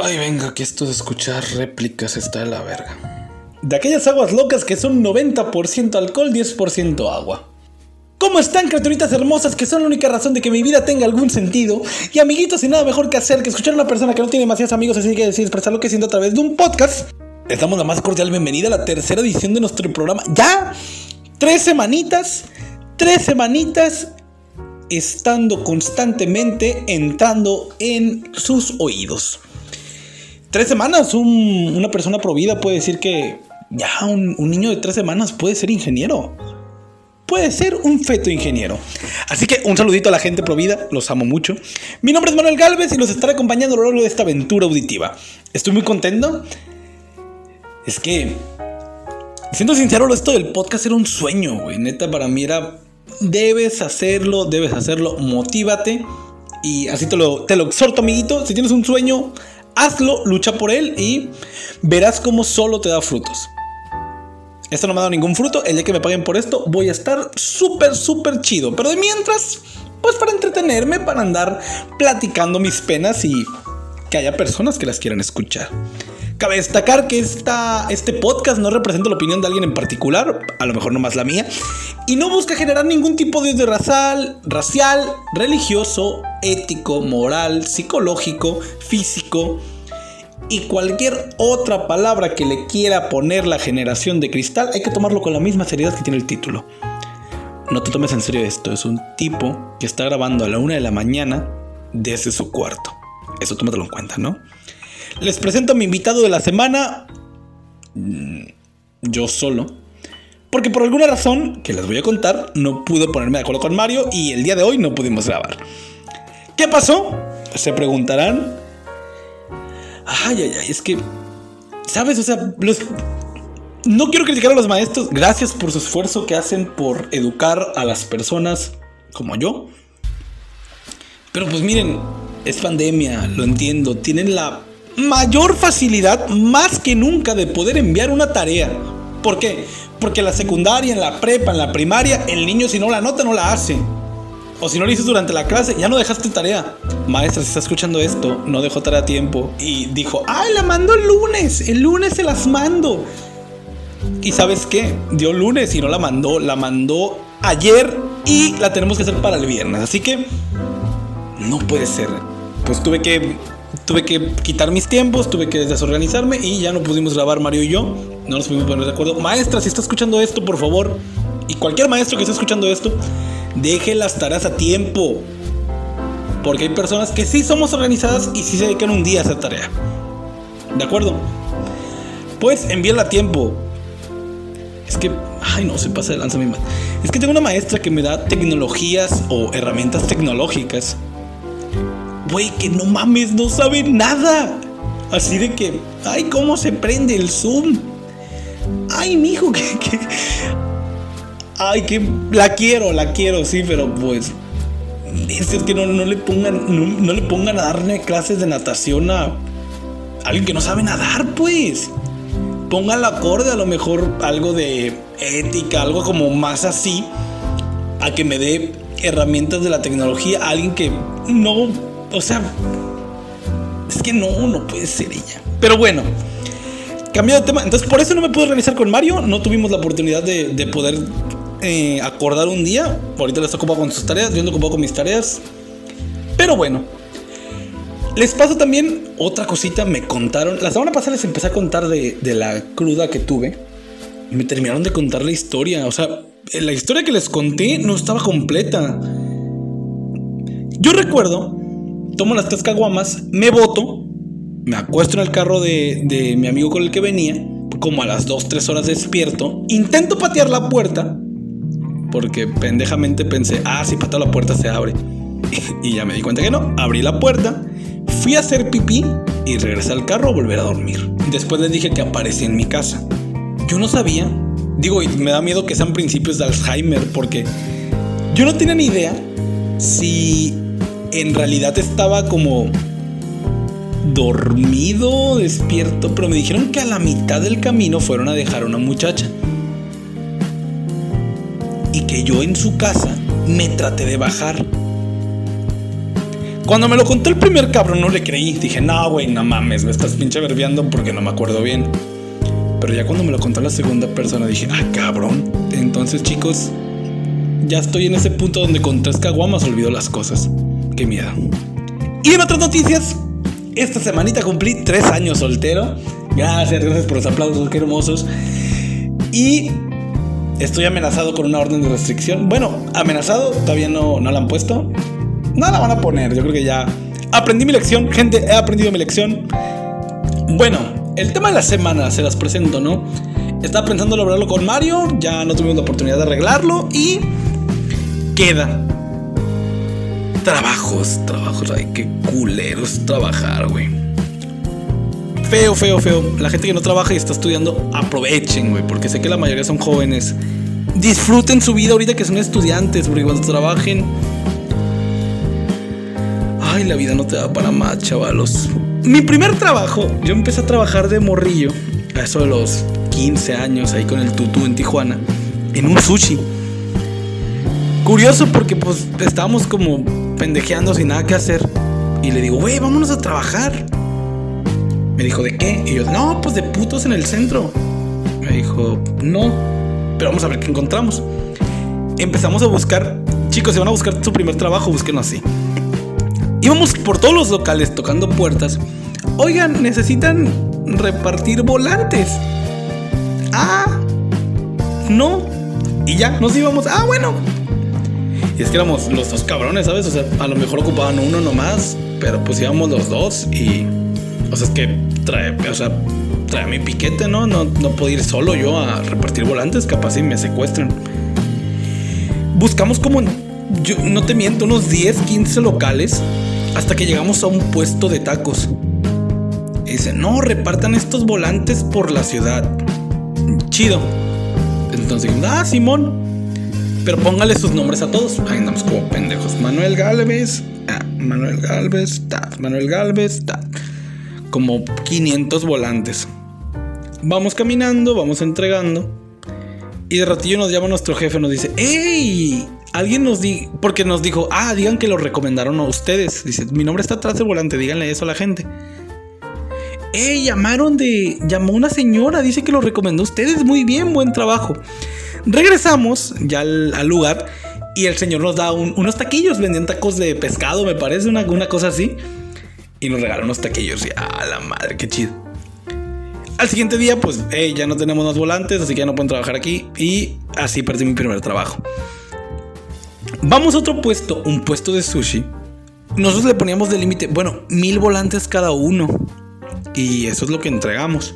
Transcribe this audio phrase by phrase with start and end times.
[0.00, 2.96] Ay, venga, que esto de escuchar réplicas está de la verga.
[3.60, 7.48] De aquellas aguas locas que son 90% alcohol, 10% agua.
[8.16, 11.28] ¿Cómo están, criaturitas hermosas que son la única razón de que mi vida tenga algún
[11.28, 11.82] sentido?
[12.12, 14.44] Y amiguitos, sin nada mejor que hacer que escuchar a una persona que no tiene
[14.44, 17.10] demasiados amigos, así que decir expresar lo que siento a través de un podcast.
[17.48, 20.22] Les damos la más cordial bienvenida a la tercera edición de nuestro programa.
[20.34, 20.72] ¡Ya!
[21.38, 22.44] Tres semanitas,
[22.96, 24.08] tres semanitas
[24.88, 29.40] estando constantemente entrando en sus oídos.
[30.52, 33.40] Tres semanas, un- una persona provida puede decir que
[33.70, 36.36] ya un, un niño de tres semanas puede ser ingeniero.
[37.26, 38.78] Puede ser un feto ingeniero.
[39.30, 41.54] Así que un saludito a la gente provida, los amo mucho.
[42.02, 44.66] Mi nombre es Manuel Galvez y los estaré acompañando a lo largo de esta aventura
[44.66, 45.16] auditiva.
[45.54, 46.44] Estoy muy contento.
[47.86, 48.34] Es que,
[49.52, 51.78] siendo sincero, esto del podcast era un sueño, güey.
[51.78, 52.78] Neta, para mí era,
[53.20, 56.04] debes hacerlo, debes hacerlo, motívate.
[56.62, 58.44] Y así te lo, te lo exhorto, amiguito.
[58.46, 59.32] Si tienes un sueño,
[59.76, 61.30] hazlo, lucha por él y
[61.82, 63.48] verás cómo solo te da frutos.
[64.70, 65.62] Esto no me ha dado ningún fruto.
[65.64, 68.74] El día que me paguen por esto, voy a estar súper, súper chido.
[68.74, 69.60] Pero de mientras,
[70.00, 71.60] pues para entretenerme, para andar
[71.98, 73.44] platicando mis penas y
[74.08, 75.68] que haya personas que las quieran escuchar.
[76.42, 80.66] Cabe destacar que esta, este podcast no representa la opinión de alguien en particular, a
[80.66, 81.46] lo mejor no más la mía,
[82.08, 89.60] y no busca generar ningún tipo de odio racial, racial, religioso, ético, moral, psicológico, físico
[90.48, 95.20] y cualquier otra palabra que le quiera poner la generación de cristal, hay que tomarlo
[95.20, 96.66] con la misma seriedad que tiene el título.
[97.70, 100.74] No te tomes en serio esto, es un tipo que está grabando a la una
[100.74, 101.48] de la mañana
[101.92, 102.90] desde su cuarto.
[103.40, 104.40] Eso tómatelo en cuenta, ¿no?
[105.20, 107.06] Les presento a mi invitado de la semana.
[107.94, 108.44] Mm,
[109.02, 109.66] Yo solo.
[110.50, 113.74] Porque por alguna razón, que les voy a contar, no pude ponerme de acuerdo con
[113.74, 115.56] Mario y el día de hoy no pudimos grabar.
[116.56, 117.18] ¿Qué pasó?
[117.54, 118.54] Se preguntarán.
[120.06, 120.98] Ay, ay, ay, es que.
[121.86, 122.18] ¿Sabes?
[122.18, 122.54] O sea.
[123.84, 125.08] No quiero criticar a los maestros.
[125.10, 128.74] Gracias por su esfuerzo que hacen por educar a las personas
[129.12, 129.68] como yo.
[131.32, 131.98] Pero pues miren,
[132.44, 133.96] es pandemia, lo entiendo.
[133.96, 134.60] Tienen la
[134.96, 138.70] mayor facilidad, más que nunca, de poder enviar una tarea.
[139.22, 139.66] ¿Por qué?
[140.00, 143.00] Porque en la secundaria, en la prepa, en la primaria, el niño si no la
[143.00, 143.76] nota no la hace.
[144.60, 146.76] O si no lo hiciste durante la clase, ya no dejaste tarea.
[147.08, 149.50] Maestra, si está escuchando esto, no dejó tarea a tiempo.
[149.58, 151.68] Y dijo, ay, la mando el lunes.
[151.68, 153.04] El lunes se las mando.
[154.22, 154.94] Y sabes qué?
[155.10, 156.38] Dio lunes y no la mandó.
[156.38, 159.82] La mandó ayer y la tenemos que hacer para el viernes.
[159.82, 160.26] Así que
[161.40, 162.08] no puede ser.
[162.64, 163.36] Pues tuve que
[163.92, 167.68] tuve que quitar mis tiempos, tuve que desorganizarme y ya no pudimos grabar Mario y
[167.68, 167.94] yo.
[168.26, 169.20] No nos pudimos poner de acuerdo.
[169.20, 170.96] Maestra, si está escuchando esto, por favor,
[171.46, 172.90] y cualquier maestro que esté escuchando esto,
[173.54, 175.20] deje las tareas a tiempo.
[176.42, 179.38] Porque hay personas que sí somos organizadas y sí se dedican un día a hacer
[179.40, 179.68] tarea.
[180.78, 181.12] ¿De acuerdo?
[182.40, 183.52] Pues envíela a tiempo.
[184.88, 185.10] Es que,
[185.42, 186.50] ay no, se pasa de lanza mi.
[187.04, 190.96] Es que tengo una maestra que me da tecnologías o herramientas tecnológicas.
[192.32, 194.58] Güey, que no mames, no sabe nada.
[195.12, 197.78] Así de que, ay, cómo se prende el Zoom.
[198.90, 200.00] Ay, mijo, que, que.
[201.58, 202.00] Ay, que
[202.30, 204.32] la quiero, la quiero, sí, pero pues.
[205.28, 209.10] Es, es que no, no le pongan, no, le pongan a darle clases de natación
[209.10, 209.36] a
[210.24, 211.90] alguien que no sabe nadar, pues
[212.70, 217.04] póngalo acorde a lo mejor algo de ética, algo como más así,
[218.00, 218.72] a que me dé
[219.02, 220.90] herramientas de la tecnología a alguien que
[221.28, 222.42] no, o sea,
[223.88, 225.40] es que no, no puede ser ella.
[225.60, 226.02] Pero bueno,
[227.12, 227.62] cambio de tema.
[227.62, 230.66] Entonces, por eso no me pude organizar con Mario, no tuvimos la oportunidad de, de
[230.66, 230.98] poder
[231.60, 232.98] eh, acordar un día.
[233.18, 235.40] Ahorita le está ocupado con sus tareas, yo ando ocupado con mis tareas.
[236.36, 236.82] Pero bueno,
[238.16, 242.18] les paso también otra cosita, me contaron, la semana pasada les empecé a contar de,
[242.20, 243.56] de la cruda que tuve.
[244.30, 245.86] Me terminaron de contar la historia.
[245.86, 246.22] O sea,
[246.52, 248.98] la historia que les conté no estaba completa.
[250.80, 251.61] Yo recuerdo,
[252.16, 254.06] tomo las tres caguamas, me boto,
[254.64, 257.34] me acuesto en el carro de, de mi amigo con el que venía,
[257.80, 261.18] como a las 2, 3 horas despierto, intento patear la puerta,
[262.12, 264.92] porque pendejamente pensé, ah, si pateo la puerta se abre.
[265.82, 267.64] Y ya me di cuenta que no, abrí la puerta,
[268.22, 269.04] fui a hacer pipí
[269.44, 271.10] y regresé al carro a volver a dormir.
[271.32, 273.04] Después les dije que aparecí en mi casa.
[273.68, 274.30] Yo no sabía,
[274.78, 277.44] digo, y me da miedo que sean principios de Alzheimer, porque
[278.34, 279.12] yo no tenía ni idea
[279.78, 280.54] si
[281.12, 282.70] en realidad estaba como
[284.14, 288.66] dormido, despierto, pero me dijeron que a la mitad del camino fueron a dejar a
[288.66, 289.26] una muchacha.
[291.92, 293.14] Y que yo en su casa
[293.46, 294.64] me traté de bajar.
[296.66, 298.52] Cuando me lo contó el primer cabrón no le creí.
[298.54, 301.86] Dije, no, güey, no mames, me estás pinche verbeando porque no me acuerdo bien.
[302.80, 305.52] Pero ya cuando me lo contó la segunda persona dije, ah, cabrón.
[305.72, 306.70] Entonces, chicos,
[307.66, 310.50] ya estoy en ese punto donde con tres caguamas olvido las cosas.
[311.02, 311.32] Qué miedo.
[312.22, 313.16] Y en otras noticias,
[313.74, 315.96] esta semanita cumplí tres años soltero.
[316.36, 318.24] Gracias, gracias por los aplausos, qué hermosos.
[319.32, 319.72] Y
[320.60, 322.48] estoy amenazado con una orden de restricción.
[322.48, 324.92] Bueno, amenazado, todavía no, no la han puesto.
[325.56, 326.86] No la van a poner, yo creo que ya
[327.32, 328.12] aprendí mi lección.
[328.12, 329.48] Gente, he aprendido mi lección.
[330.56, 330.78] Bueno,
[331.16, 333.02] el tema de la semana se las presento, ¿no?
[333.60, 337.18] Estaba pensando lograrlo con Mario, ya no tuvimos la oportunidad de arreglarlo y
[338.36, 338.86] queda.
[340.44, 343.88] Trabajos, trabajos, ay, qué culeros trabajar, güey.
[345.48, 346.34] Feo, feo, feo.
[346.40, 349.62] La gente que no trabaja y está estudiando, aprovechen, güey, porque sé que la mayoría
[349.62, 350.34] son jóvenes.
[350.96, 354.04] Disfruten su vida ahorita que son estudiantes, porque cuando trabajen.
[356.60, 358.68] Ay, la vida no te da para más, chavalos.
[359.04, 361.70] Mi primer trabajo, yo empecé a trabajar de morrillo,
[362.16, 365.18] a eso de los 15 años, ahí con el tutú en Tijuana,
[365.74, 366.36] en un sushi.
[368.04, 371.68] Curioso porque pues estábamos como pendejeando sin nada que hacer.
[372.22, 373.86] Y le digo, güey, vámonos a trabajar.
[375.16, 375.82] Me dijo, ¿de qué?
[375.86, 377.70] Y yo, no, pues de putos en el centro.
[378.40, 379.52] Me dijo, no,
[380.18, 381.22] pero vamos a ver qué encontramos.
[382.18, 383.18] Empezamos a buscar,
[383.50, 385.42] chicos, si van a buscar su primer trabajo, búsquenlo así.
[386.60, 388.78] Íbamos por todos los locales tocando puertas.
[389.36, 390.48] Oigan, necesitan
[390.86, 392.28] repartir volantes.
[393.52, 393.98] Ah,
[395.08, 395.42] no.
[396.06, 396.86] Y ya, nos íbamos.
[396.86, 397.32] Ah, bueno.
[398.58, 400.06] Y es que éramos los dos cabrones, ¿sabes?
[400.06, 403.86] O sea, a lo mejor ocupaban uno nomás, pero pues íbamos los dos y...
[404.50, 404.88] O sea, es que
[405.24, 405.90] trae, o sea,
[406.46, 407.46] trae mi piquete, ¿no?
[407.46, 407.64] ¿no?
[407.64, 410.90] No puedo ir solo yo a repartir volantes, capaz si me secuestran.
[412.56, 413.22] Buscamos como,
[413.82, 416.20] yo no te miento, unos 10, 15 locales
[416.76, 418.68] hasta que llegamos a un puesto de tacos.
[419.86, 422.70] Y dice, no, repartan estos volantes por la ciudad.
[423.70, 424.00] Chido.
[424.92, 426.31] Entonces, ah, Simón.
[427.04, 428.38] Pero póngale sus nombres a todos.
[428.48, 429.60] Ahí andamos como pendejos.
[429.60, 432.22] Manuel Galvez, ah, Manuel Galvez,
[432.60, 433.42] Manuel Galvez.
[434.50, 436.28] Como 500 volantes.
[437.22, 439.10] Vamos caminando, vamos entregando.
[440.08, 442.68] Y de ratillo nos llama nuestro jefe, nos dice, ¡Ey!
[442.92, 446.44] Alguien nos dijo, porque nos dijo, ah, digan que lo recomendaron a ustedes.
[446.44, 448.66] Dice, mi nombre está atrás del volante, díganle eso a la gente.
[450.12, 450.44] ¡Ey!
[450.44, 451.38] Llamaron de.
[451.48, 453.64] Llamó una señora, dice que lo recomendó a ustedes.
[453.64, 454.74] Muy bien, buen trabajo.
[455.46, 457.46] Regresamos ya al, lugar
[457.96, 459.58] y el señor nos da un- unos taquillos.
[459.58, 462.16] Vendían tacos de pescado, me parece, una, una cosa así.
[463.00, 464.06] Y nos regaló unos taquillos.
[464.06, 465.32] Y a la madre, qué chido.
[466.58, 467.44] Al siguiente día, pues,
[467.74, 469.86] ya no tenemos más volantes, así que ya no pueden trabajar aquí.
[469.96, 471.82] Y así perdí mi primer trabajo.
[473.42, 475.44] Vamos a otro puesto, un puesto de sushi.
[476.16, 479.08] Nosotros le poníamos de límite, bueno, mil volantes cada uno.
[479.94, 481.34] Y eso es lo que entregamos.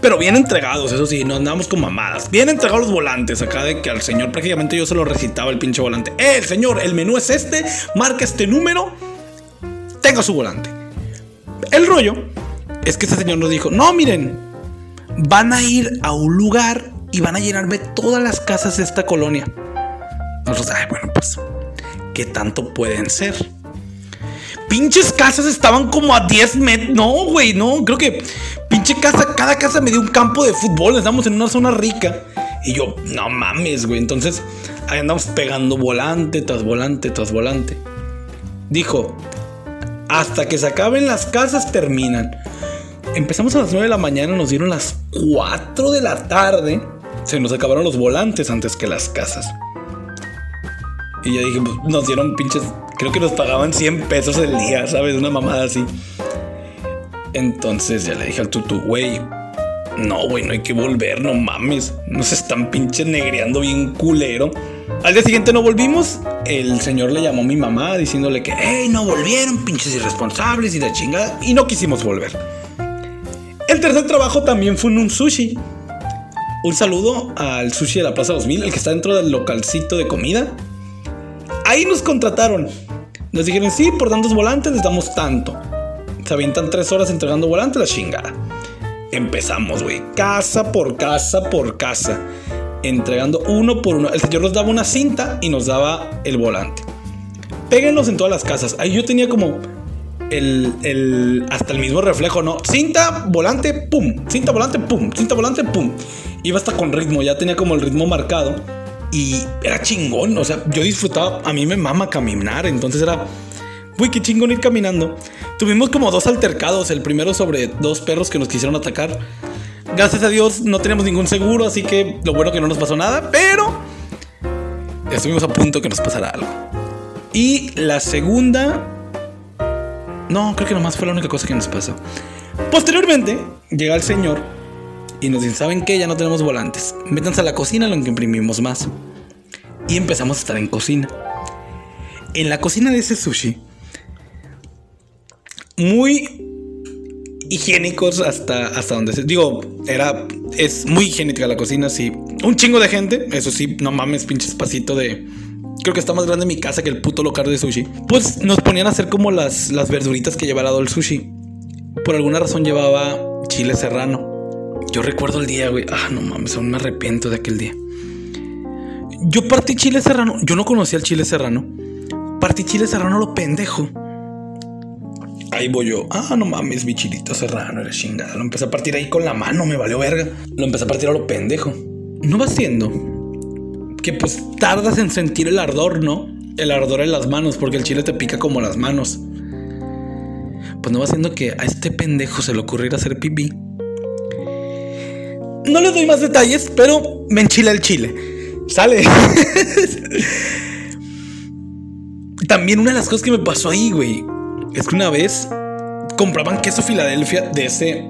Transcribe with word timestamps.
Pero 0.00 0.18
bien 0.18 0.36
entregados, 0.36 0.92
eso 0.92 1.06
sí, 1.06 1.24
no 1.24 1.36
andamos 1.36 1.68
con 1.68 1.80
mamadas. 1.80 2.30
Bien 2.30 2.48
entregados 2.48 2.86
los 2.86 2.92
volantes, 2.92 3.42
acá 3.42 3.64
de 3.64 3.82
que 3.82 3.90
al 3.90 4.02
señor 4.02 4.32
prácticamente 4.32 4.76
yo 4.76 4.86
se 4.86 4.94
lo 4.94 5.04
recitaba 5.04 5.50
el 5.50 5.58
pinche 5.58 5.82
volante. 5.82 6.12
Eh, 6.18 6.42
señor, 6.42 6.80
el 6.82 6.94
menú 6.94 7.16
es 7.16 7.30
este, 7.30 7.64
marca 7.94 8.24
este 8.24 8.46
número, 8.46 8.92
tenga 10.00 10.22
su 10.22 10.34
volante. 10.34 10.70
El 11.70 11.86
rollo 11.86 12.14
es 12.84 12.96
que 12.96 13.06
este 13.06 13.18
señor 13.18 13.38
nos 13.38 13.50
dijo, 13.50 13.70
no, 13.70 13.92
miren, 13.92 14.38
van 15.16 15.52
a 15.52 15.62
ir 15.62 15.98
a 16.02 16.12
un 16.12 16.36
lugar 16.36 16.90
y 17.12 17.20
van 17.20 17.36
a 17.36 17.38
llenarme 17.38 17.78
todas 17.78 18.22
las 18.22 18.40
casas 18.40 18.76
de 18.76 18.84
esta 18.84 19.06
colonia. 19.06 19.46
Nosotros, 20.46 20.76
ay, 20.76 20.86
bueno, 20.90 21.10
pues, 21.14 21.38
¿qué 22.14 22.26
tanto 22.26 22.74
pueden 22.74 23.08
ser? 23.08 23.34
Pinches 24.74 25.12
casas 25.12 25.46
estaban 25.46 25.88
como 25.88 26.16
a 26.16 26.26
10 26.26 26.56
metros. 26.56 26.96
No, 26.96 27.26
güey, 27.26 27.54
no. 27.54 27.84
Creo 27.84 27.96
que 27.96 28.24
pinche 28.68 28.96
casa, 28.96 29.32
cada 29.36 29.56
casa 29.56 29.80
me 29.80 29.92
dio 29.92 30.00
un 30.00 30.08
campo 30.08 30.44
de 30.44 30.52
fútbol. 30.52 30.96
Estamos 30.96 31.28
en 31.28 31.34
una 31.34 31.46
zona 31.46 31.70
rica. 31.70 32.24
Y 32.64 32.72
yo, 32.72 32.96
no 33.04 33.30
mames, 33.30 33.86
güey. 33.86 34.00
Entonces, 34.00 34.42
ahí 34.88 34.98
andamos 34.98 35.26
pegando 35.26 35.76
volante 35.76 36.42
tras 36.42 36.64
volante 36.64 37.10
tras 37.10 37.30
volante. 37.30 37.78
Dijo, 38.68 39.16
hasta 40.08 40.48
que 40.48 40.58
se 40.58 40.66
acaben 40.66 41.06
las 41.06 41.26
casas 41.26 41.70
terminan. 41.70 42.32
Empezamos 43.14 43.54
a 43.54 43.60
las 43.60 43.70
9 43.70 43.84
de 43.84 43.90
la 43.90 43.96
mañana, 43.96 44.34
nos 44.34 44.50
dieron 44.50 44.70
las 44.70 44.96
4 45.32 45.92
de 45.92 46.00
la 46.00 46.26
tarde. 46.26 46.82
Se 47.22 47.38
nos 47.38 47.52
acabaron 47.52 47.84
los 47.84 47.96
volantes 47.96 48.50
antes 48.50 48.74
que 48.74 48.88
las 48.88 49.08
casas. 49.08 49.46
Y 51.22 51.32
ya 51.32 51.42
dije, 51.42 51.60
pues, 51.60 51.76
nos 51.84 52.08
dieron 52.08 52.34
pinches. 52.34 52.64
Creo 52.96 53.10
que 53.10 53.20
nos 53.20 53.32
pagaban 53.32 53.72
100 53.72 54.02
pesos 54.02 54.38
el 54.38 54.56
día, 54.58 54.86
¿sabes? 54.86 55.16
Una 55.16 55.30
mamada 55.30 55.64
así. 55.64 55.84
Entonces 57.32 58.04
ya 58.04 58.14
le 58.14 58.26
dije 58.26 58.40
al 58.40 58.48
tutu, 58.48 58.80
güey. 58.82 59.20
No, 59.98 60.28
güey, 60.28 60.44
no 60.44 60.52
hay 60.52 60.60
que 60.60 60.72
volver, 60.72 61.20
no 61.20 61.34
mames. 61.34 61.94
Nos 62.06 62.32
están 62.32 62.70
pinches 62.70 63.06
negreando 63.06 63.60
bien 63.60 63.94
culero. 63.94 64.50
Al 65.02 65.14
día 65.14 65.22
siguiente 65.22 65.52
no 65.52 65.62
volvimos. 65.62 66.20
El 66.46 66.80
señor 66.80 67.12
le 67.12 67.22
llamó 67.22 67.42
a 67.42 67.44
mi 67.44 67.56
mamá 67.56 67.96
diciéndole 67.96 68.42
que, 68.42 68.52
hey, 68.56 68.88
no 68.88 69.04
volvieron, 69.04 69.64
pinches 69.64 69.94
irresponsables 69.94 70.74
y 70.74 70.80
la 70.80 70.92
chingada. 70.92 71.38
Y 71.42 71.54
no 71.54 71.66
quisimos 71.66 72.04
volver. 72.04 72.38
El 73.68 73.80
tercer 73.80 74.06
trabajo 74.06 74.44
también 74.44 74.78
fue 74.78 74.92
en 74.92 74.98
un 74.98 75.10
sushi. 75.10 75.58
Un 76.62 76.74
saludo 76.74 77.32
al 77.36 77.72
sushi 77.72 77.98
de 77.98 78.04
la 78.04 78.14
Plaza 78.14 78.32
2000, 78.34 78.62
el 78.62 78.70
que 78.70 78.78
está 78.78 78.90
dentro 78.90 79.14
del 79.16 79.30
localcito 79.30 79.96
de 79.96 80.06
comida. 80.06 80.52
Ahí 81.74 81.84
nos 81.84 82.02
contrataron. 82.02 82.68
Nos 83.32 83.46
dijeron, 83.46 83.68
sí, 83.72 83.90
por 83.98 84.08
tantos 84.08 84.32
volantes 84.32 84.72
les 84.72 84.82
damos 84.84 85.12
tanto. 85.12 85.56
Se 86.24 86.32
avientan 86.32 86.70
tres 86.70 86.92
horas 86.92 87.10
entregando 87.10 87.48
volantes, 87.48 87.80
la 87.80 87.86
chingada. 87.86 88.32
Empezamos, 89.10 89.82
güey, 89.82 90.00
casa 90.14 90.70
por 90.70 90.96
casa 90.96 91.50
por 91.50 91.76
casa. 91.76 92.20
Entregando 92.84 93.40
uno 93.48 93.82
por 93.82 93.96
uno. 93.96 94.08
El 94.10 94.20
señor 94.20 94.42
nos 94.42 94.52
daba 94.52 94.68
una 94.68 94.84
cinta 94.84 95.38
y 95.42 95.48
nos 95.48 95.66
daba 95.66 96.10
el 96.22 96.36
volante. 96.36 96.84
Péguenlos 97.70 98.08
en 98.08 98.16
todas 98.18 98.30
las 98.30 98.44
casas. 98.44 98.76
Ahí 98.78 98.92
yo 98.92 99.04
tenía 99.04 99.28
como 99.28 99.58
el, 100.30 100.72
el- 100.84 101.44
hasta 101.50 101.72
el 101.72 101.80
mismo 101.80 102.02
reflejo, 102.02 102.40
¿no? 102.42 102.58
Cinta, 102.62 103.24
volante, 103.28 103.74
pum. 103.74 104.14
Cinta, 104.28 104.52
volante, 104.52 104.78
pum. 104.78 105.10
Cinta, 105.12 105.34
volante, 105.34 105.64
pum. 105.64 105.90
Iba 106.44 106.58
hasta 106.58 106.70
con 106.76 106.92
ritmo, 106.92 107.20
ya 107.22 107.36
tenía 107.36 107.56
como 107.56 107.74
el 107.74 107.80
ritmo 107.80 108.06
marcado. 108.06 108.54
Y 109.14 109.46
era 109.62 109.80
chingón, 109.80 110.36
o 110.36 110.44
sea, 110.44 110.64
yo 110.70 110.82
disfrutaba, 110.82 111.40
a 111.44 111.52
mí 111.52 111.66
me 111.66 111.76
mama 111.76 112.10
caminar, 112.10 112.66
entonces 112.66 113.00
era 113.00 113.26
Güey, 113.96 114.10
qué 114.10 114.20
chingón 114.20 114.50
ir 114.50 114.60
caminando. 114.60 115.16
Tuvimos 115.58 115.88
como 115.90 116.10
dos 116.10 116.26
altercados. 116.26 116.90
El 116.90 117.00
primero 117.02 117.32
sobre 117.32 117.68
dos 117.68 118.00
perros 118.00 118.28
que 118.28 118.38
nos 118.38 118.48
quisieron 118.48 118.74
atacar. 118.74 119.20
Gracias 119.96 120.22
a 120.24 120.28
Dios 120.28 120.62
no 120.62 120.80
tenemos 120.80 121.04
ningún 121.04 121.28
seguro, 121.28 121.66
así 121.66 121.82
que 121.82 122.18
lo 122.24 122.32
bueno 122.34 122.50
que 122.50 122.60
no 122.60 122.66
nos 122.66 122.78
pasó 122.78 122.96
nada, 122.96 123.30
pero 123.30 123.72
estuvimos 125.12 125.44
a 125.44 125.48
punto 125.48 125.80
que 125.80 125.88
nos 125.88 126.00
pasara 126.00 126.30
algo. 126.30 126.46
Y 127.32 127.70
la 127.76 128.00
segunda... 128.00 128.90
No, 130.28 130.54
creo 130.56 130.66
que 130.66 130.74
nomás 130.74 130.96
fue 130.96 131.06
la 131.06 131.12
única 131.12 131.28
cosa 131.28 131.46
que 131.46 131.54
nos 131.54 131.68
pasó. 131.68 131.94
Posteriormente, 132.72 133.38
llega 133.70 133.94
el 133.94 134.02
señor 134.02 134.40
y 135.24 135.30
nos 135.30 135.42
dice, 135.42 135.56
¿saben 135.56 135.84
qué? 135.86 135.98
Ya 135.98 136.06
no 136.06 136.16
tenemos 136.16 136.42
volantes. 136.42 136.94
Métanse 137.06 137.40
a 137.40 137.44
la 137.44 137.54
cocina 137.54 137.88
lo 137.88 138.02
que 138.02 138.10
imprimimos 138.10 138.60
más. 138.60 138.88
Y 139.88 139.96
empezamos 139.96 140.36
a 140.36 140.40
estar 140.40 140.56
en 140.58 140.68
cocina. 140.68 141.08
En 142.34 142.50
la 142.50 142.60
cocina 142.60 142.90
de 142.90 142.98
ese 142.98 143.16
sushi, 143.16 143.56
muy 145.78 146.28
higiénicos 147.48 148.20
hasta, 148.20 148.66
hasta 148.66 148.96
donde 148.96 149.14
se. 149.14 149.24
Digo, 149.24 149.62
era. 149.86 150.26
Es 150.58 150.84
muy 150.86 151.06
higiénica 151.06 151.46
la 151.46 151.56
cocina, 151.56 151.88
sí. 151.88 152.12
Un 152.44 152.56
chingo 152.56 152.78
de 152.78 152.88
gente. 152.88 153.26
Eso 153.32 153.50
sí, 153.50 153.78
no 153.80 153.92
mames, 153.92 154.26
pinche 154.26 154.48
espacito 154.48 154.94
de. 154.94 155.26
Creo 155.82 155.94
que 155.94 156.00
está 156.00 156.12
más 156.12 156.26
grande 156.26 156.44
mi 156.44 156.60
casa 156.60 156.82
que 156.82 156.90
el 156.90 157.00
puto 157.00 157.22
local 157.22 157.46
de 157.46 157.56
sushi. 157.56 157.86
Pues 158.08 158.42
nos 158.42 158.60
ponían 158.60 158.86
a 158.86 158.90
hacer 158.90 159.08
como 159.08 159.30
las, 159.30 159.70
las 159.70 159.88
verduritas 159.90 160.36
que 160.36 160.44
lleva 160.44 160.60
al 160.60 160.66
lado 160.66 160.80
el 160.80 160.88
sushi. 160.88 161.30
Por 162.04 162.14
alguna 162.14 162.40
razón 162.40 162.62
llevaba 162.62 163.16
chile 163.48 163.74
serrano. 163.74 164.33
Yo 164.94 165.02
recuerdo 165.02 165.40
el 165.40 165.46
día, 165.46 165.70
güey. 165.70 165.86
Ah, 165.90 166.08
no 166.12 166.20
mames, 166.20 166.54
aún 166.54 166.70
me 166.70 166.76
arrepiento 166.76 167.28
de 167.28 167.34
aquel 167.34 167.58
día. 167.58 167.72
Yo 169.22 169.48
partí 169.48 169.74
chile 169.74 170.00
serrano. 170.00 170.36
Yo 170.44 170.54
no 170.54 170.64
conocía 170.64 171.00
el 171.00 171.02
chile 171.02 171.24
serrano. 171.24 171.66
Partí 172.40 172.62
chile 172.62 172.86
serrano 172.86 173.18
lo 173.18 173.34
pendejo 173.34 173.88
Ahí 175.50 175.66
voy 175.66 175.86
yo. 175.86 176.06
Ah, 176.10 176.36
no 176.38 176.44
mames, 176.44 176.84
mi 176.84 176.94
chilito 176.94 177.34
serrano, 177.34 177.80
era 177.80 177.90
chingada. 177.90 178.36
Lo 178.36 178.42
empecé 178.42 178.66
a 178.66 178.70
partir 178.70 178.94
ahí 178.94 179.08
con 179.10 179.24
la 179.24 179.34
mano, 179.34 179.66
me 179.66 179.76
valió 179.76 179.98
verga. 179.98 180.28
Lo 180.56 180.64
empecé 180.64 180.84
a 180.84 180.86
partir 180.86 181.08
a 181.08 181.12
lo 181.12 181.26
pendejo. 181.26 181.74
No 182.22 182.38
va 182.38 182.46
siendo 182.46 183.96
que 184.00 184.12
pues 184.12 184.44
tardas 184.60 184.98
en 184.98 185.10
sentir 185.10 185.48
el 185.48 185.58
ardor, 185.58 186.04
¿no? 186.04 186.28
El 186.56 186.70
ardor 186.70 187.00
en 187.00 187.10
las 187.10 187.26
manos, 187.26 187.56
porque 187.56 187.78
el 187.78 187.82
chile 187.82 188.04
te 188.04 188.14
pica 188.14 188.38
como 188.38 188.60
las 188.60 188.76
manos. 188.76 189.18
Pues 190.84 190.92
no 190.92 191.00
va 191.00 191.08
siendo 191.08 191.34
que 191.34 191.50
a 191.50 191.64
este 191.64 191.90
pendejo 191.90 192.42
se 192.42 192.54
le 192.54 192.60
ocurriera 192.60 192.96
hacer 192.96 193.18
pipí. 193.18 193.50
No 195.66 195.80
le 195.80 195.90
doy 195.92 196.06
más 196.06 196.20
detalles, 196.20 196.70
pero 196.74 197.26
me 197.30 197.40
enchila 197.40 197.70
el 197.70 197.80
chile. 197.80 198.14
Sale. 198.68 199.02
También 202.48 202.78
una 202.78 202.90
de 202.90 202.98
las 202.98 203.08
cosas 203.08 203.22
que 203.22 203.30
me 203.30 203.38
pasó 203.38 203.70
ahí, 203.70 203.90
güey 203.90 204.24
es 204.74 204.88
que 204.88 204.96
una 204.96 205.10
vez 205.10 205.48
compraban 206.18 206.60
queso 206.60 206.82
Filadelfia 206.82 207.50
de 207.54 207.66
ese. 207.66 208.04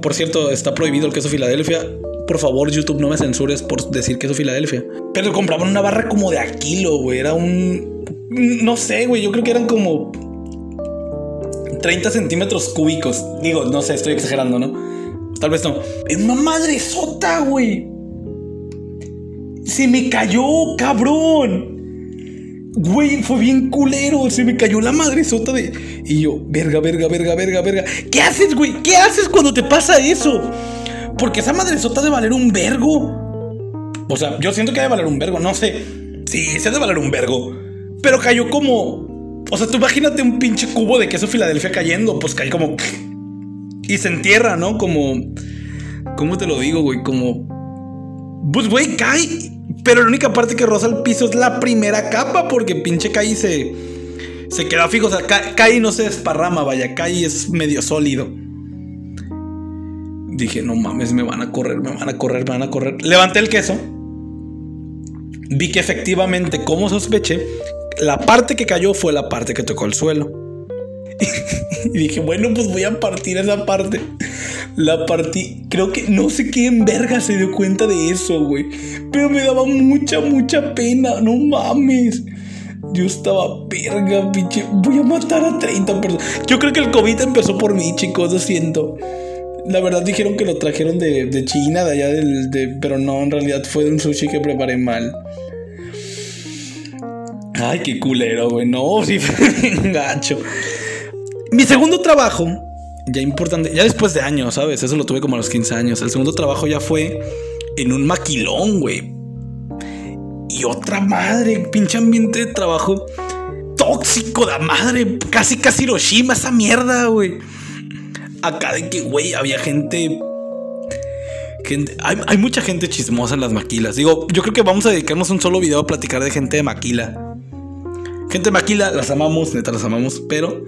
Por 0.00 0.14
cierto, 0.14 0.50
está 0.50 0.74
prohibido 0.74 1.06
el 1.06 1.12
queso 1.12 1.28
Filadelfia. 1.28 1.84
Por 2.26 2.38
favor, 2.38 2.70
YouTube, 2.70 3.00
no 3.00 3.08
me 3.08 3.16
censures 3.16 3.62
por 3.62 3.90
decir 3.90 4.18
queso 4.18 4.34
Filadelfia. 4.34 4.84
Pero 5.12 5.32
compraban 5.32 5.68
una 5.68 5.80
barra 5.80 6.08
como 6.08 6.30
de 6.30 6.38
a 6.38 6.50
kilo, 6.50 6.98
güey. 6.98 7.18
Era 7.18 7.34
un. 7.34 8.04
No 8.30 8.76
sé, 8.76 9.06
güey. 9.06 9.22
Yo 9.22 9.32
creo 9.32 9.44
que 9.44 9.50
eran 9.50 9.66
como. 9.66 10.12
30 11.82 12.10
centímetros 12.10 12.70
cúbicos. 12.70 13.24
Digo, 13.42 13.64
no 13.64 13.82
sé, 13.82 13.94
estoy 13.94 14.12
exagerando, 14.12 14.58
¿no? 14.58 15.05
Tal 15.40 15.50
vez 15.50 15.62
no. 15.64 15.76
Es 16.08 16.16
una 16.16 16.34
madre 16.34 16.78
sota, 16.78 17.40
güey. 17.40 17.86
Se 19.64 19.88
me 19.88 20.08
cayó, 20.08 20.76
cabrón. 20.78 21.76
Güey, 22.76 23.22
fue 23.22 23.38
bien 23.38 23.70
culero. 23.70 24.30
Se 24.30 24.44
me 24.44 24.56
cayó 24.56 24.80
la 24.80 24.92
madre 24.92 25.24
sota 25.24 25.52
de. 25.52 25.72
Y 26.04 26.20
yo, 26.20 26.38
verga, 26.46 26.80
verga, 26.80 27.08
verga, 27.08 27.34
verga, 27.34 27.62
verga. 27.62 27.84
¿Qué 28.10 28.20
haces, 28.20 28.54
güey? 28.54 28.82
¿Qué 28.82 28.96
haces 28.96 29.28
cuando 29.28 29.52
te 29.52 29.62
pasa 29.62 29.98
eso? 29.98 30.50
Porque 31.18 31.40
esa 31.40 31.52
madre 31.52 31.78
sota 31.78 32.02
de 32.02 32.10
valer 32.10 32.32
un 32.32 32.48
vergo. 32.48 33.26
O 34.08 34.16
sea, 34.16 34.38
yo 34.40 34.52
siento 34.52 34.72
que 34.72 34.80
debe 34.80 34.90
valer 34.90 35.06
un 35.06 35.18
vergo, 35.18 35.40
no 35.40 35.54
sé. 35.54 35.84
Sí, 36.26 36.44
se 36.60 36.70
debe 36.70 36.80
valer 36.80 36.98
un 36.98 37.10
vergo. 37.10 37.56
Pero 38.02 38.20
cayó 38.20 38.48
como. 38.50 39.44
O 39.50 39.56
sea, 39.56 39.66
tú 39.66 39.76
imagínate 39.76 40.22
un 40.22 40.38
pinche 40.38 40.66
cubo 40.68 40.98
de 40.98 41.08
queso 41.08 41.26
Filadelfia 41.26 41.70
cayendo. 41.70 42.18
Pues 42.18 42.34
cae 42.34 42.50
como. 42.50 42.76
Y 43.88 43.98
se 43.98 44.08
entierra, 44.08 44.56
¿no? 44.56 44.78
Como. 44.78 45.14
¿Cómo 46.16 46.38
te 46.38 46.46
lo 46.46 46.58
digo, 46.60 46.82
güey? 46.82 47.02
Como. 47.02 47.46
Pues, 48.52 48.68
güey, 48.68 48.96
cae 48.96 49.56
pero 49.86 50.02
la 50.02 50.08
única 50.08 50.32
parte 50.32 50.56
que 50.56 50.66
roza 50.66 50.86
el 50.88 51.02
piso 51.02 51.26
es 51.26 51.34
la 51.34 51.60
primera 51.60 52.10
capa, 52.10 52.48
porque 52.48 52.74
pinche 52.74 53.12
cae 53.12 53.36
se, 53.36 53.72
se 54.48 54.68
queda 54.68 54.88
fijo. 54.88 55.06
O 55.06 55.10
sea, 55.10 55.26
cae 55.26 55.76
y 55.76 55.80
no 55.80 55.92
se 55.92 56.04
desparrama, 56.04 56.64
vaya, 56.64 56.94
cae 56.94 57.12
y 57.12 57.24
es 57.24 57.50
medio 57.50 57.82
sólido. 57.82 58.28
Dije, 60.28 60.62
no 60.62 60.74
mames, 60.74 61.12
me 61.12 61.22
van 61.22 61.40
a 61.40 61.52
correr, 61.52 61.78
me 61.78 61.94
van 61.94 62.08
a 62.08 62.18
correr, 62.18 62.44
me 62.44 62.50
van 62.50 62.62
a 62.62 62.70
correr. 62.70 63.00
Levanté 63.02 63.38
el 63.38 63.48
queso. 63.48 63.78
Vi 65.50 65.70
que 65.70 65.78
efectivamente, 65.78 66.64
como 66.64 66.88
sospeché, 66.88 67.46
la 68.00 68.18
parte 68.18 68.56
que 68.56 68.66
cayó 68.66 68.92
fue 68.92 69.12
la 69.12 69.28
parte 69.28 69.54
que 69.54 69.62
tocó 69.62 69.86
el 69.86 69.94
suelo. 69.94 70.45
y 71.94 71.98
dije, 71.98 72.20
bueno, 72.20 72.48
pues 72.54 72.68
voy 72.68 72.84
a 72.84 73.00
partir 73.00 73.38
esa 73.38 73.66
parte. 73.66 74.00
La 74.76 75.06
partí. 75.06 75.62
Creo 75.70 75.92
que 75.92 76.04
no 76.08 76.28
sé 76.28 76.50
quién 76.50 76.84
verga 76.84 77.20
se 77.20 77.36
dio 77.36 77.52
cuenta 77.52 77.86
de 77.86 78.10
eso, 78.10 78.44
güey. 78.44 78.66
Pero 79.10 79.30
me 79.30 79.42
daba 79.42 79.64
mucha, 79.64 80.20
mucha 80.20 80.74
pena. 80.74 81.20
No 81.20 81.36
mames. 81.36 82.22
Yo 82.92 83.04
estaba 83.04 83.66
verga, 83.68 84.30
pinche. 84.32 84.64
Voy 84.70 84.98
a 84.98 85.02
matar 85.02 85.44
a 85.44 85.58
30 85.58 86.00
personas. 86.00 86.42
Yo 86.46 86.58
creo 86.58 86.72
que 86.72 86.80
el 86.80 86.90
COVID 86.90 87.20
empezó 87.20 87.56
por 87.56 87.74
mí, 87.74 87.94
chicos. 87.96 88.32
Lo 88.32 88.38
siento. 88.38 88.96
La 89.66 89.80
verdad 89.80 90.02
dijeron 90.02 90.36
que 90.36 90.44
lo 90.44 90.58
trajeron 90.58 90.98
de, 90.98 91.44
China, 91.44 91.84
de 91.84 91.92
allá 91.92 92.08
del. 92.08 92.50
De, 92.50 92.76
pero 92.80 92.98
no, 92.98 93.22
en 93.22 93.30
realidad 93.30 93.64
fue 93.64 93.84
de 93.84 93.90
un 93.92 93.98
sushi 93.98 94.28
que 94.28 94.40
preparé 94.40 94.76
mal. 94.76 95.12
Ay, 97.54 97.80
qué 97.80 97.98
culero, 97.98 98.50
güey. 98.50 98.66
No, 98.66 99.02
sí, 99.04 99.18
gacho. 99.92 100.38
Mi 101.52 101.64
segundo 101.64 102.00
trabajo, 102.00 102.46
ya 103.06 103.20
importante, 103.20 103.72
ya 103.74 103.84
después 103.84 104.14
de 104.14 104.20
años, 104.20 104.54
¿sabes? 104.54 104.82
Eso 104.82 104.96
lo 104.96 105.06
tuve 105.06 105.20
como 105.20 105.36
a 105.36 105.38
los 105.38 105.48
15 105.48 105.74
años. 105.74 106.02
El 106.02 106.10
segundo 106.10 106.32
trabajo 106.32 106.66
ya 106.66 106.80
fue 106.80 107.20
en 107.76 107.92
un 107.92 108.06
maquilón, 108.06 108.80
güey. 108.80 109.12
Y 110.48 110.64
otra 110.64 111.00
madre, 111.00 111.68
pinche 111.70 111.98
ambiente 111.98 112.46
de 112.46 112.52
trabajo 112.52 113.06
tóxico 113.76 114.46
de 114.46 114.58
madre. 114.58 115.18
Casi, 115.30 115.56
casi 115.56 115.84
Hiroshima, 115.84 116.32
esa 116.32 116.50
mierda, 116.50 117.06
güey. 117.06 117.38
Acá 118.42 118.72
de 118.72 118.88
que, 118.88 119.02
güey, 119.02 119.34
había 119.34 119.58
gente 119.58 120.20
Gente, 121.64 121.96
hay, 122.00 122.16
hay, 122.28 122.38
mucha 122.38 122.60
gente 122.60 122.88
chismosa 122.88 123.34
en 123.34 123.40
las 123.40 123.52
maquilas. 123.52 123.96
Digo, 123.96 124.28
yo 124.32 124.42
creo 124.42 124.54
que 124.54 124.62
vamos 124.62 124.86
a 124.86 124.90
dedicarnos 124.90 125.30
un 125.30 125.40
solo 125.40 125.58
video 125.58 125.80
a 125.80 125.86
platicar 125.86 126.22
de 126.22 126.30
gente 126.30 126.58
de 126.58 126.62
maquila. 126.62 127.34
Gente 128.30 128.44
de 128.44 128.50
maquila, 128.52 128.92
las 128.92 129.10
amamos, 129.10 129.52
neta, 129.52 129.72
las 129.72 129.82
amamos, 129.82 130.22
pero 130.28 130.62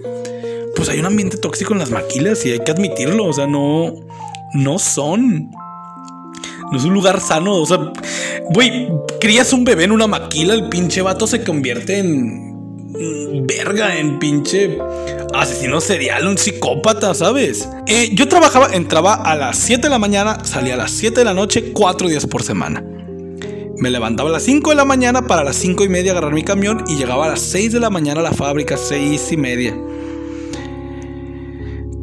pues 0.79 0.87
hay 0.87 0.99
un 0.99 1.07
ambiente 1.07 1.35
tóxico 1.35 1.73
en 1.73 1.79
las 1.79 1.91
maquilas 1.91 2.45
y 2.45 2.53
hay 2.53 2.59
que 2.59 2.71
admitirlo. 2.71 3.25
O 3.25 3.33
sea, 3.33 3.47
no, 3.47 3.93
no 4.53 4.79
son. 4.79 5.51
No 6.71 6.77
es 6.77 6.85
un 6.85 6.93
lugar 6.93 7.19
sano. 7.19 7.55
O 7.55 7.65
sea, 7.65 7.91
güey, 8.51 8.87
crías 9.19 9.51
un 9.51 9.65
bebé 9.65 9.83
en 9.83 9.91
una 9.91 10.07
maquila, 10.07 10.53
el 10.53 10.69
pinche 10.69 11.01
vato 11.01 11.27
se 11.27 11.43
convierte 11.43 11.99
en. 11.99 12.47
Verga, 13.45 13.97
en 13.97 14.19
pinche 14.19 14.77
asesino 15.33 15.81
serial, 15.81 16.27
un 16.27 16.37
psicópata, 16.37 17.13
¿sabes? 17.13 17.67
Eh, 17.85 18.11
yo 18.13 18.27
trabajaba, 18.29 18.73
entraba 18.73 19.15
a 19.15 19.35
las 19.35 19.57
7 19.57 19.83
de 19.83 19.89
la 19.89 19.99
mañana, 19.99 20.43
salía 20.45 20.75
a 20.75 20.77
las 20.77 20.91
7 20.91 21.19
de 21.19 21.25
la 21.25 21.33
noche, 21.33 21.71
4 21.73 22.07
días 22.07 22.25
por 22.25 22.41
semana. 22.41 22.83
Me 23.77 23.89
levantaba 23.89 24.29
a 24.29 24.33
las 24.33 24.43
5 24.43 24.71
de 24.71 24.75
la 24.77 24.85
mañana 24.85 25.27
para 25.27 25.43
las 25.43 25.57
5 25.57 25.83
y 25.83 25.89
media 25.89 26.11
agarrar 26.11 26.33
mi 26.33 26.43
camión 26.43 26.83
y 26.87 26.95
llegaba 26.95 27.25
a 27.25 27.29
las 27.29 27.41
6 27.41 27.73
de 27.73 27.79
la 27.79 27.89
mañana 27.89 28.21
a 28.21 28.23
la 28.23 28.33
fábrica, 28.33 28.77
6 28.77 29.31
y 29.31 29.37
media 29.37 29.75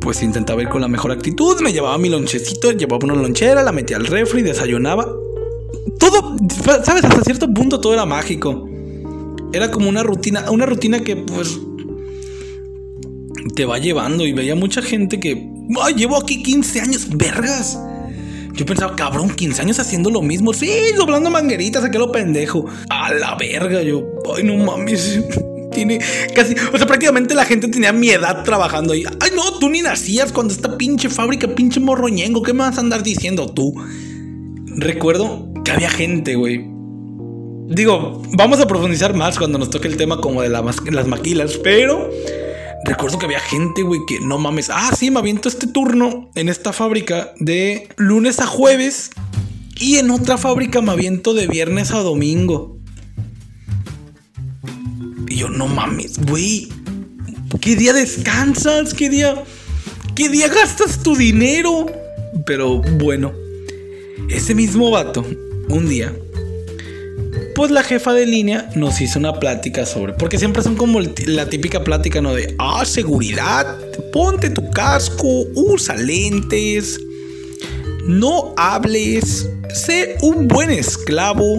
pues 0.07 0.23
intentaba 0.23 0.63
ir 0.63 0.69
con 0.69 0.81
la 0.81 0.87
mejor 0.87 1.11
actitud, 1.11 1.61
me 1.63 1.73
llevaba 1.73 1.99
mi 1.99 2.09
lonchecito, 2.09 2.71
llevaba 2.71 3.07
una 3.07 3.17
lonchera, 3.17 3.65
la 3.65 3.73
metía 3.73 3.97
al 3.97 4.07
refri, 4.07 4.41
desayunaba. 4.41 5.05
Todo, 5.99 6.37
sabes, 6.85 7.03
hasta 7.03 7.25
cierto 7.25 7.53
punto 7.53 7.81
todo 7.81 7.93
era 7.93 8.07
mágico. 8.07 8.69
Era 9.53 9.69
como 9.73 9.89
una 9.89 10.05
rutina, 10.05 10.49
una 10.53 10.65
rutina 10.65 11.01
que 11.01 11.17
pues 11.17 11.59
te 13.57 13.65
va 13.65 13.79
llevando 13.79 14.25
y 14.25 14.33
veía 14.33 14.55
mucha 14.55 14.81
gente 14.81 15.19
que, 15.19 15.45
ay, 15.83 15.95
llevo 15.95 16.17
aquí 16.19 16.41
15 16.41 16.81
años, 16.83 17.09
vergas. 17.11 17.77
Yo 18.53 18.65
pensaba, 18.65 18.95
cabrón, 18.95 19.31
15 19.31 19.61
años 19.61 19.81
haciendo 19.81 20.09
lo 20.11 20.23
mismo. 20.23 20.55
Sí, 20.55 20.71
doblando 20.97 21.31
mangueritas, 21.31 21.83
saqué 21.83 21.99
lo 21.99 22.13
pendejo. 22.13 22.65
A 22.91 23.13
la 23.13 23.35
verga, 23.35 23.83
yo, 23.83 24.05
ay, 24.37 24.45
no 24.45 24.55
mames 24.65 25.21
tiene 25.77 26.01
casi, 26.35 26.55
o 26.73 26.79
sea, 26.79 26.87
prácticamente 26.87 27.35
la 27.35 27.45
gente 27.45 27.69
tenía 27.69 27.93
mi 27.93 28.09
edad 28.09 28.43
trabajando 28.45 28.95
ahí. 28.95 29.05
Ay, 29.21 29.31
no, 29.37 29.59
tú 29.59 29.69
ni 29.69 29.83
nacías 29.83 30.33
cuando 30.33 30.55
esta 30.55 30.79
pinche 30.79 31.11
fábrica, 31.11 31.47
pinche 31.55 31.81
morroñengo, 31.81 32.43
¿qué 32.43 32.55
me 32.55 32.61
vas 32.61 32.79
a 32.79 32.81
andar 32.81 33.03
diciendo 33.03 33.47
tú? 33.47 33.75
Recuerdo 34.79 35.53
que 35.65 35.71
había 35.71 35.91
gente, 35.91 36.35
güey. 36.35 36.65
Digo, 37.69 38.23
vamos 38.33 38.59
a 38.61 38.67
profundizar 38.67 39.15
más 39.15 39.37
cuando 39.37 39.59
nos 39.59 39.69
toque 39.71 39.89
el 39.89 39.99
tema 39.99 40.19
como 40.21 40.41
de 40.41 40.49
las 40.49 41.07
maquilas, 41.07 41.59
pero 41.63 42.09
recuerdo 42.85 43.19
que 43.19 43.27
había 43.27 43.41
gente, 43.41 43.83
güey, 43.83 44.01
que 44.09 44.19
no 44.21 44.39
mames. 44.39 44.71
Ah, 44.71 44.93
sí, 44.97 45.11
me 45.11 45.19
aviento 45.19 45.49
este 45.49 45.67
turno 45.67 46.31
en 46.35 46.49
esta 46.49 46.73
fábrica 46.73 47.35
de 47.39 47.89
lunes 47.97 48.41
a 48.41 48.47
jueves. 48.47 49.11
Y 49.79 49.97
en 49.97 50.11
otra 50.11 50.39
fábrica 50.39 50.81
me 50.81 50.93
aviento 50.93 51.35
de 51.35 51.49
viernes 51.49 51.91
a 51.91 51.99
domingo. 51.99 52.76
Yo, 55.37 55.51
no 55.51 55.69
mames, 55.69 56.19
güey. 56.27 56.69
¿Qué 57.61 57.77
día 57.77 57.93
descansas? 57.93 58.95
¿Qué 58.95 59.11
día? 59.11 59.45
¿Qué 60.15 60.31
día 60.31 60.49
gastas 60.49 61.03
tu 61.03 61.15
dinero? 61.15 61.85
Pero 62.47 62.81
bueno, 62.81 63.35
ese 64.31 64.55
mismo 64.55 64.91
vato, 64.91 65.27
un 65.69 65.91
día, 65.91 66.17
pues 67.55 67.71
la 67.71 67.83
jefa 67.83 68.15
de 68.15 68.25
línea 68.25 68.71
nos 68.77 68.99
hizo 69.03 69.19
una 69.19 69.39
plática 69.39 69.85
sobre, 69.85 70.15
porque 70.15 70.39
siempre 70.39 70.63
son 70.63 70.75
como 70.75 71.01
la 71.01 71.51
típica 71.51 71.85
plática, 71.85 72.23
¿no? 72.23 72.33
De, 72.33 72.55
ah, 72.59 72.87
seguridad, 72.87 73.79
ponte 74.15 74.49
tu 74.49 74.71
casco, 74.71 75.45
usa 75.55 75.97
lentes, 75.97 76.99
no 78.07 78.55
hables, 78.57 79.51
sé 79.75 80.17
un 80.23 80.49
buen 80.49 80.71
esclavo. 80.71 81.59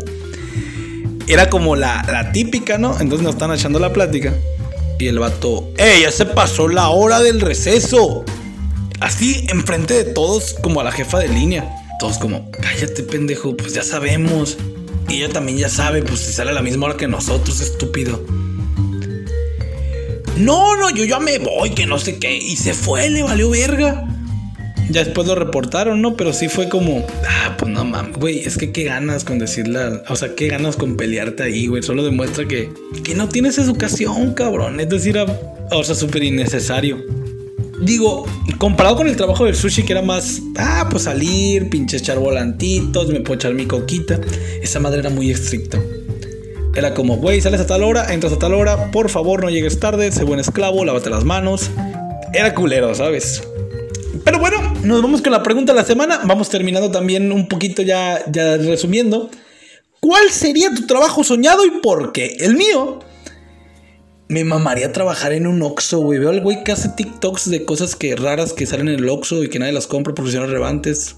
Era 1.28 1.50
como 1.50 1.76
la, 1.76 2.04
la 2.10 2.32
típica, 2.32 2.78
¿no? 2.78 3.00
Entonces 3.00 3.22
nos 3.22 3.36
están 3.36 3.52
echando 3.52 3.80
la 3.80 3.92
plática. 3.92 4.34
Y 5.00 5.08
el 5.08 5.20
vato, 5.20 5.72
¡Ey, 5.78 6.02
ya 6.02 6.12
se 6.12 6.26
pasó 6.26 6.68
la 6.68 6.90
hora 6.90 7.20
del 7.20 7.42
receso! 7.42 8.26
Así, 9.00 9.46
enfrente 9.50 9.94
de 9.94 10.06
todos, 10.06 10.56
como 10.62 10.82
a 10.82 10.84
la 10.84 10.92
jefa 10.92 11.20
de 11.20 11.28
línea. 11.28 11.70
Todos 12.00 12.18
como, 12.18 12.50
cállate 12.52 13.04
pendejo, 13.04 13.56
pues 13.56 13.74
ya 13.74 13.84
sabemos. 13.84 14.58
Y 15.08 15.18
ella 15.18 15.30
también 15.32 15.58
ya 15.58 15.70
sabe, 15.70 16.02
pues 16.02 16.22
si 16.22 16.34
sale 16.34 16.52
a 16.52 16.54
la 16.54 16.62
misma 16.62 16.88
hora 16.88 16.98
que 16.98 17.08
nosotros, 17.08 17.62
estúpido. 17.62 18.24
No, 20.38 20.76
no, 20.76 20.90
yo 20.90 21.04
ya 21.04 21.20
me 21.20 21.38
voy, 21.40 21.72
que 21.72 21.86
no 21.86 22.00
sé 22.00 22.18
qué. 22.18 22.36
Y 22.36 22.56
se 22.56 22.74
fue, 22.74 23.10
le 23.10 23.24
valió 23.24 23.50
verga. 23.50 24.07
Ya 24.90 25.04
después 25.04 25.28
lo 25.28 25.36
reportaron, 25.36 26.02
¿no? 26.02 26.16
Pero 26.16 26.34
sí 26.34 26.48
fue 26.48 26.70
como, 26.70 27.06
ah, 27.28 27.56
pues 27.58 27.72
no 27.72 27.84
mames, 27.84 28.18
güey, 28.18 28.40
es 28.40 28.58
que 28.58 28.72
qué 28.72 28.84
ganas 28.84 29.24
con 29.24 29.38
decirle, 29.38 29.80
o 30.08 30.16
sea, 30.16 30.34
qué 30.34 30.48
ganas 30.48 30.78
con 30.78 30.96
pelearte 30.96 31.44
ahí, 31.44 31.68
güey. 31.68 31.84
Solo 31.84 32.04
demuestra 32.04 32.46
que, 32.46 32.70
que 33.04 33.16
no 33.16 33.28
tienes 33.28 33.58
educación, 33.58 34.34
cabrón. 34.34 34.80
Es 34.80 34.90
decir, 34.90 35.18
o 35.72 35.84
sea, 35.84 35.96
súper 35.96 36.24
innecesario. 36.24 37.04
Digo, 37.82 38.26
comparado 38.58 38.96
con 38.96 39.08
el 39.08 39.16
trabajo 39.16 39.46
del 39.46 39.56
sushi, 39.56 39.84
que 39.84 39.94
era 39.94 40.02
más, 40.02 40.42
ah, 40.58 40.88
pues 40.90 41.04
salir, 41.04 41.70
pinche 41.70 41.98
echar 41.98 42.18
volantitos, 42.18 43.10
me 43.10 43.20
puedo 43.20 43.36
echar 43.36 43.54
mi 43.54 43.66
coquita. 43.66 44.20
Esa 44.62 44.80
madre 44.80 45.00
era 45.00 45.10
muy 45.10 45.30
estricta. 45.30 45.80
Era 46.76 46.94
como, 46.94 47.18
güey, 47.18 47.42
sales 47.42 47.62
a 47.62 47.68
tal 47.68 47.84
hora, 47.84 48.14
entras 48.14 48.34
a 48.34 48.40
tal 48.40 48.54
hora, 48.54 48.92
por 48.92 49.10
favor 49.10 49.44
no 49.44 49.50
llegues 49.50 49.80
tarde, 49.80 50.12
sé 50.12 50.24
buen 50.24 50.40
esclavo, 50.40 50.86
lávate 50.86 51.10
las 51.10 51.24
manos. 51.24 51.72
Era 52.34 52.54
culero, 52.54 52.94
¿sabes? 52.96 53.42
Pero 54.24 54.40
bueno, 54.40 54.58
nos 54.84 55.02
vamos 55.02 55.22
con 55.22 55.32
la 55.32 55.44
pregunta 55.44 55.74
de 55.74 55.80
la 55.80 55.86
semana. 55.86 56.22
Vamos 56.26 56.50
terminando 56.50 56.92
también 56.92 57.32
un 57.32 57.48
poquito 57.48 57.82
ya, 57.82 58.24
ya 58.32 58.58
resumiendo. 58.58 59.30
¿Cuál 60.00 60.30
sería 60.30 60.74
tu 60.74 60.86
trabajo 60.86 61.24
soñado 61.24 61.66
y 61.66 61.72
por 61.82 62.12
qué? 62.12 62.38
El 62.40 62.56
mío 62.56 63.00
me 64.30 64.44
mamaría 64.44 64.92
trabajar 64.92 65.32
en 65.32 65.48
un 65.48 65.62
Oxxo, 65.62 66.00
güey. 66.00 66.20
Veo 66.20 66.30
al 66.30 66.42
güey 66.42 66.64
que 66.64 66.72
hace 66.72 66.90
TikToks 66.90 67.50
de 67.50 67.66
cosas 67.66 67.96
que 67.96 68.16
raras 68.16 68.54
que 68.54 68.66
salen 68.66 68.90
en 68.90 69.00
el 69.00 69.10
Oxxo 69.10 69.44
y 69.44 69.50
que 69.50 69.60
nadie 69.60 69.74
las 69.74 69.88
compra 69.88 70.14
porque 70.14 70.32
son 70.32 70.48
relevantes. 70.48 71.16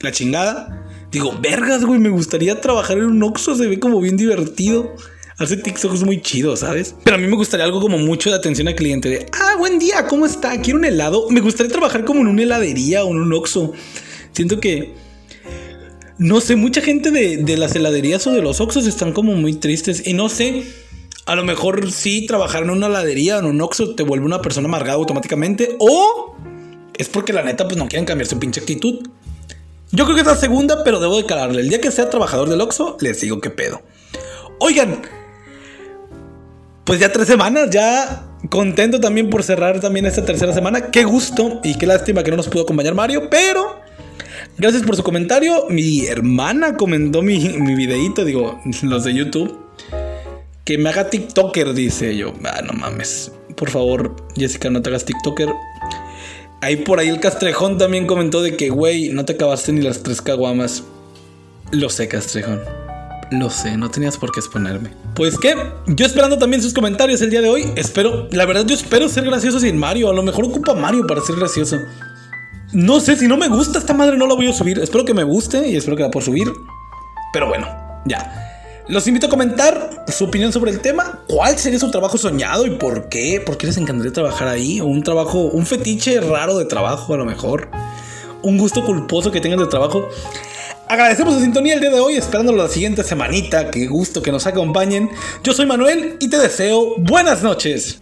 La 0.00 0.12
chingada. 0.12 0.86
Digo, 1.10 1.32
vergas, 1.40 1.84
güey, 1.84 1.98
me 1.98 2.10
gustaría 2.10 2.60
trabajar 2.60 2.98
en 2.98 3.04
un 3.04 3.22
Oxxo, 3.22 3.56
se 3.56 3.66
ve 3.66 3.80
como 3.80 4.00
bien 4.00 4.16
divertido. 4.16 4.94
Hace 5.38 5.56
TikToks 5.56 6.02
muy 6.02 6.20
chido, 6.20 6.56
¿sabes? 6.56 6.96
Pero 7.04 7.16
a 7.16 7.20
mí 7.20 7.28
me 7.28 7.36
gustaría 7.36 7.64
algo 7.64 7.80
como 7.80 7.96
mucho 7.96 8.28
de 8.28 8.34
atención 8.34 8.66
al 8.66 8.74
cliente. 8.74 9.26
Ah, 9.32 9.54
buen 9.56 9.78
día, 9.78 10.04
¿cómo 10.08 10.26
está? 10.26 10.60
¿Quiere 10.60 10.80
un 10.80 10.84
helado? 10.84 11.30
Me 11.30 11.40
gustaría 11.40 11.70
trabajar 11.70 12.04
como 12.04 12.22
en 12.22 12.26
una 12.26 12.42
heladería 12.42 13.04
o 13.04 13.10
en 13.12 13.18
un 13.18 13.32
Oxxo. 13.32 13.72
Siento 14.32 14.58
que... 14.58 14.94
No 16.18 16.40
sé, 16.40 16.56
mucha 16.56 16.80
gente 16.80 17.12
de, 17.12 17.36
de 17.36 17.56
las 17.56 17.76
heladerías 17.76 18.26
o 18.26 18.32
de 18.32 18.42
los 18.42 18.60
Oxxos 18.60 18.88
están 18.88 19.12
como 19.12 19.34
muy 19.34 19.54
tristes. 19.54 20.04
Y 20.08 20.12
no 20.12 20.28
sé 20.28 20.64
a 21.24 21.36
lo 21.36 21.44
mejor 21.44 21.92
sí 21.92 22.26
trabajar 22.26 22.64
en 22.64 22.70
una 22.70 22.88
heladería 22.88 23.36
o 23.36 23.38
en 23.38 23.46
un 23.46 23.60
Oxxo 23.60 23.94
te 23.94 24.02
vuelve 24.02 24.26
una 24.26 24.42
persona 24.42 24.66
amargada 24.66 24.98
automáticamente. 24.98 25.76
O 25.78 26.34
es 26.96 27.08
porque 27.08 27.32
la 27.32 27.44
neta 27.44 27.64
pues 27.68 27.76
no 27.76 27.86
quieren 27.86 28.06
cambiar 28.06 28.26
su 28.26 28.40
pinche 28.40 28.60
actitud. 28.60 29.06
Yo 29.92 30.04
creo 30.04 30.16
que 30.16 30.22
es 30.22 30.26
la 30.26 30.34
segunda, 30.34 30.82
pero 30.82 30.98
debo 30.98 31.16
de 31.16 31.26
calarle. 31.26 31.60
El 31.60 31.68
día 31.68 31.80
que 31.80 31.92
sea 31.92 32.10
trabajador 32.10 32.48
del 32.48 32.60
Oxxo, 32.60 32.96
les 33.00 33.20
digo 33.20 33.40
qué 33.40 33.50
pedo. 33.50 33.82
Oigan, 34.58 35.00
pues 36.88 37.00
ya 37.00 37.12
tres 37.12 37.28
semanas, 37.28 37.68
ya 37.68 38.24
contento 38.48 38.98
también 38.98 39.28
por 39.28 39.42
cerrar 39.42 39.78
también 39.78 40.06
esta 40.06 40.24
tercera 40.24 40.54
semana. 40.54 40.90
Qué 40.90 41.04
gusto 41.04 41.60
y 41.62 41.76
qué 41.76 41.86
lástima 41.86 42.22
que 42.22 42.30
no 42.30 42.38
nos 42.38 42.48
pudo 42.48 42.62
acompañar 42.62 42.94
Mario, 42.94 43.28
pero 43.28 43.78
gracias 44.56 44.84
por 44.84 44.96
su 44.96 45.02
comentario. 45.02 45.66
Mi 45.68 46.06
hermana 46.06 46.78
comentó 46.78 47.20
mi, 47.20 47.40
mi 47.58 47.74
videito, 47.74 48.24
digo, 48.24 48.58
los 48.84 49.04
de 49.04 49.12
YouTube. 49.12 49.54
Que 50.64 50.78
me 50.78 50.88
haga 50.88 51.10
TikToker, 51.10 51.74
dice 51.74 52.16
yo. 52.16 52.32
Ah, 52.42 52.62
no 52.62 52.72
mames. 52.72 53.32
Por 53.54 53.68
favor, 53.68 54.16
Jessica, 54.34 54.70
no 54.70 54.80
te 54.80 54.88
hagas 54.88 55.04
TikToker. 55.04 55.50
Ahí 56.62 56.76
por 56.76 57.00
ahí 57.00 57.08
el 57.08 57.20
Castrejón 57.20 57.76
también 57.76 58.06
comentó 58.06 58.40
de 58.40 58.56
que, 58.56 58.70
güey, 58.70 59.10
no 59.10 59.26
te 59.26 59.34
acabaste 59.34 59.72
ni 59.72 59.82
las 59.82 60.02
tres 60.02 60.22
caguamas. 60.22 60.84
Lo 61.70 61.90
sé, 61.90 62.08
Castrejón. 62.08 62.87
Lo 63.30 63.50
sé, 63.50 63.76
no 63.76 63.90
tenías 63.90 64.16
por 64.16 64.32
qué 64.32 64.40
exponerme. 64.40 64.90
Pues 65.14 65.38
qué, 65.38 65.54
yo 65.86 66.06
esperando 66.06 66.38
también 66.38 66.62
sus 66.62 66.72
comentarios 66.72 67.20
el 67.20 67.28
día 67.28 67.42
de 67.42 67.50
hoy. 67.50 67.70
Espero, 67.76 68.26
la 68.30 68.46
verdad, 68.46 68.64
yo 68.66 68.74
espero 68.74 69.08
ser 69.08 69.24
gracioso 69.24 69.60
sin 69.60 69.76
Mario. 69.76 70.08
A 70.08 70.14
lo 70.14 70.22
mejor 70.22 70.46
ocupa 70.46 70.74
Mario 70.74 71.06
para 71.06 71.20
ser 71.20 71.36
gracioso. 71.36 71.78
No 72.72 73.00
sé, 73.00 73.16
si 73.16 73.28
no 73.28 73.36
me 73.36 73.48
gusta 73.48 73.78
esta 73.78 73.92
madre, 73.92 74.16
no 74.16 74.26
la 74.26 74.34
voy 74.34 74.48
a 74.48 74.52
subir. 74.52 74.78
Espero 74.78 75.04
que 75.04 75.12
me 75.12 75.24
guste 75.24 75.68
y 75.68 75.76
espero 75.76 75.96
que 75.96 76.04
la 76.04 76.10
pueda 76.10 76.24
subir. 76.24 76.50
Pero 77.32 77.48
bueno, 77.48 77.66
ya. 78.06 78.48
Los 78.88 79.06
invito 79.06 79.26
a 79.26 79.30
comentar 79.30 80.06
su 80.08 80.24
opinión 80.24 80.50
sobre 80.50 80.70
el 80.70 80.80
tema. 80.80 81.20
¿Cuál 81.28 81.58
sería 81.58 81.78
su 81.78 81.90
trabajo 81.90 82.16
soñado 82.16 82.64
y 82.64 82.70
por 82.70 83.10
qué? 83.10 83.42
¿Por 83.44 83.58
qué 83.58 83.66
les 83.66 83.76
encantaría 83.76 84.12
trabajar 84.14 84.48
ahí? 84.48 84.80
un 84.80 85.02
trabajo, 85.02 85.40
un 85.40 85.66
fetiche 85.66 86.18
raro 86.22 86.56
de 86.56 86.64
trabajo 86.64 87.12
a 87.12 87.18
lo 87.18 87.26
mejor. 87.26 87.68
Un 88.40 88.56
gusto 88.56 88.82
culposo 88.86 89.30
que 89.30 89.42
tengan 89.42 89.58
de 89.58 89.66
trabajo. 89.66 90.08
Agradecemos 90.90 91.34
la 91.34 91.40
sintonía 91.42 91.74
el 91.74 91.80
día 91.80 91.90
de 91.90 92.00
hoy, 92.00 92.16
esperando 92.16 92.50
la 92.50 92.66
siguiente 92.66 93.04
semanita. 93.04 93.70
Qué 93.70 93.86
gusto 93.86 94.22
que 94.22 94.32
nos 94.32 94.46
acompañen. 94.46 95.10
Yo 95.44 95.52
soy 95.52 95.66
Manuel 95.66 96.16
y 96.18 96.30
te 96.30 96.38
deseo 96.38 96.94
buenas 96.96 97.42
noches. 97.42 98.00